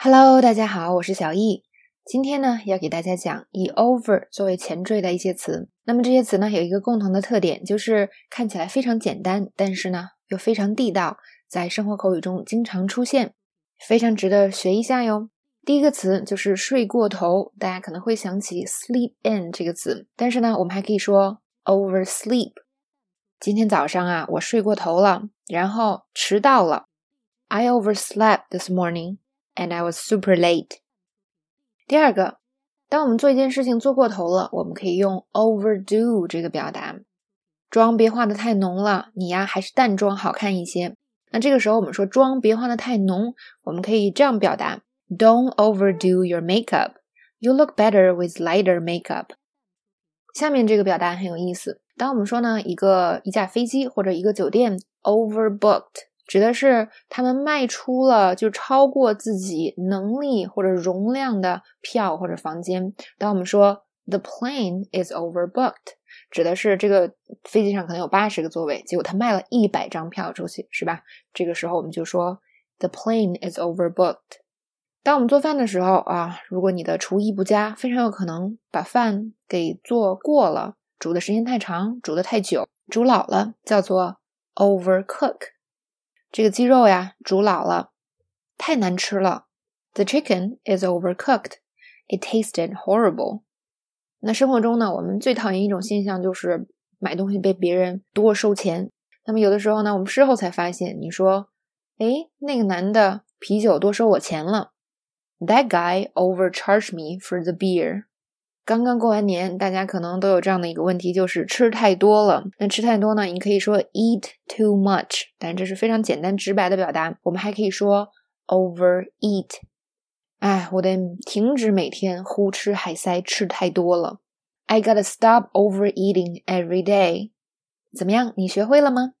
[0.00, 1.64] Hello，大家好，我是小易。
[2.04, 5.68] 今天呢，要给大家讲以 over 作为前缀的一些词。
[5.82, 11.16] 那么这些词呢，有一个共同的特点，就是看起来非常简单，但是呢又非常地道，
[11.48, 13.34] 在生活口语中经常出现，
[13.88, 15.30] 非常值得学一下哟。
[15.66, 22.52] 第一个词就是睡过头，大家可能会想起 sleep in 这个词，但是呢，我们还可以说 oversleep。
[23.40, 26.84] 今天早上啊，我睡过头了，然后迟到了。
[27.48, 29.18] I overslept this morning
[29.58, 30.78] and I was super late。
[31.86, 32.38] 第二个，
[32.88, 36.96] 当我们做一件事情做过头了，我们可以用 overdo 这个表达，
[37.68, 40.94] 妆别化的太浓了，你呀还是淡妆好看一些。
[41.30, 43.34] 那这个时候我们说妆别化的太浓，
[43.64, 46.92] 我们可以这样表达：Don't overdo your makeup.
[47.40, 49.26] You look better with lighter makeup.
[50.34, 51.80] 下面这个表达很有意思。
[51.96, 62.94] 当我们说呢，一个一架飞机或者一个酒店 overbooked，指的是他们卖出了就超过自己能力或者容量的票或者房间。
[63.18, 65.96] 当我们说 the plane is overbooked，
[66.30, 71.02] 指的是这个飞机上可能有八十个座位，结果他卖了一百张票出去，是吧？
[71.32, 72.40] 这个时候我们就说
[72.78, 74.42] the plane is overbooked。
[75.02, 80.74] 当我们做饭的时候啊，如果你的厨艺不佳，非常有可能把饭给做过了。
[80.98, 84.18] 煮的时间太长，煮的太久，煮老了，叫做
[84.56, 85.36] overcook。
[86.30, 87.92] 这个鸡肉呀，煮老了，
[88.56, 89.46] 太难吃了。
[89.94, 91.54] The chicken is overcooked.
[92.06, 93.42] It tasted horrible.
[94.20, 98.90] 那生活中呢，我们最讨厌一种现象就是买东西被别人多收钱。
[99.26, 101.48] 那么有的时候呢，我们事后才发现，你说，
[101.98, 104.72] 哎，那个男的啤酒多收我钱了。
[105.38, 108.04] That guy overcharged me for the beer.
[108.68, 112.44] 刚刚过完年，大家可能都有这样的一个问题，就是吃太多了。
[112.58, 113.24] 那吃太多呢？
[113.24, 117.18] 你可以说 eat too much，但这是非常简单直白的表达。
[117.22, 118.10] 我们还可以说
[118.46, 119.46] overeat。
[120.40, 124.18] 哎，我得停止每天胡吃海塞，吃太多了。
[124.66, 127.30] I gotta stop overeating every day。
[127.96, 128.34] 怎么样？
[128.36, 129.14] 你学会了吗？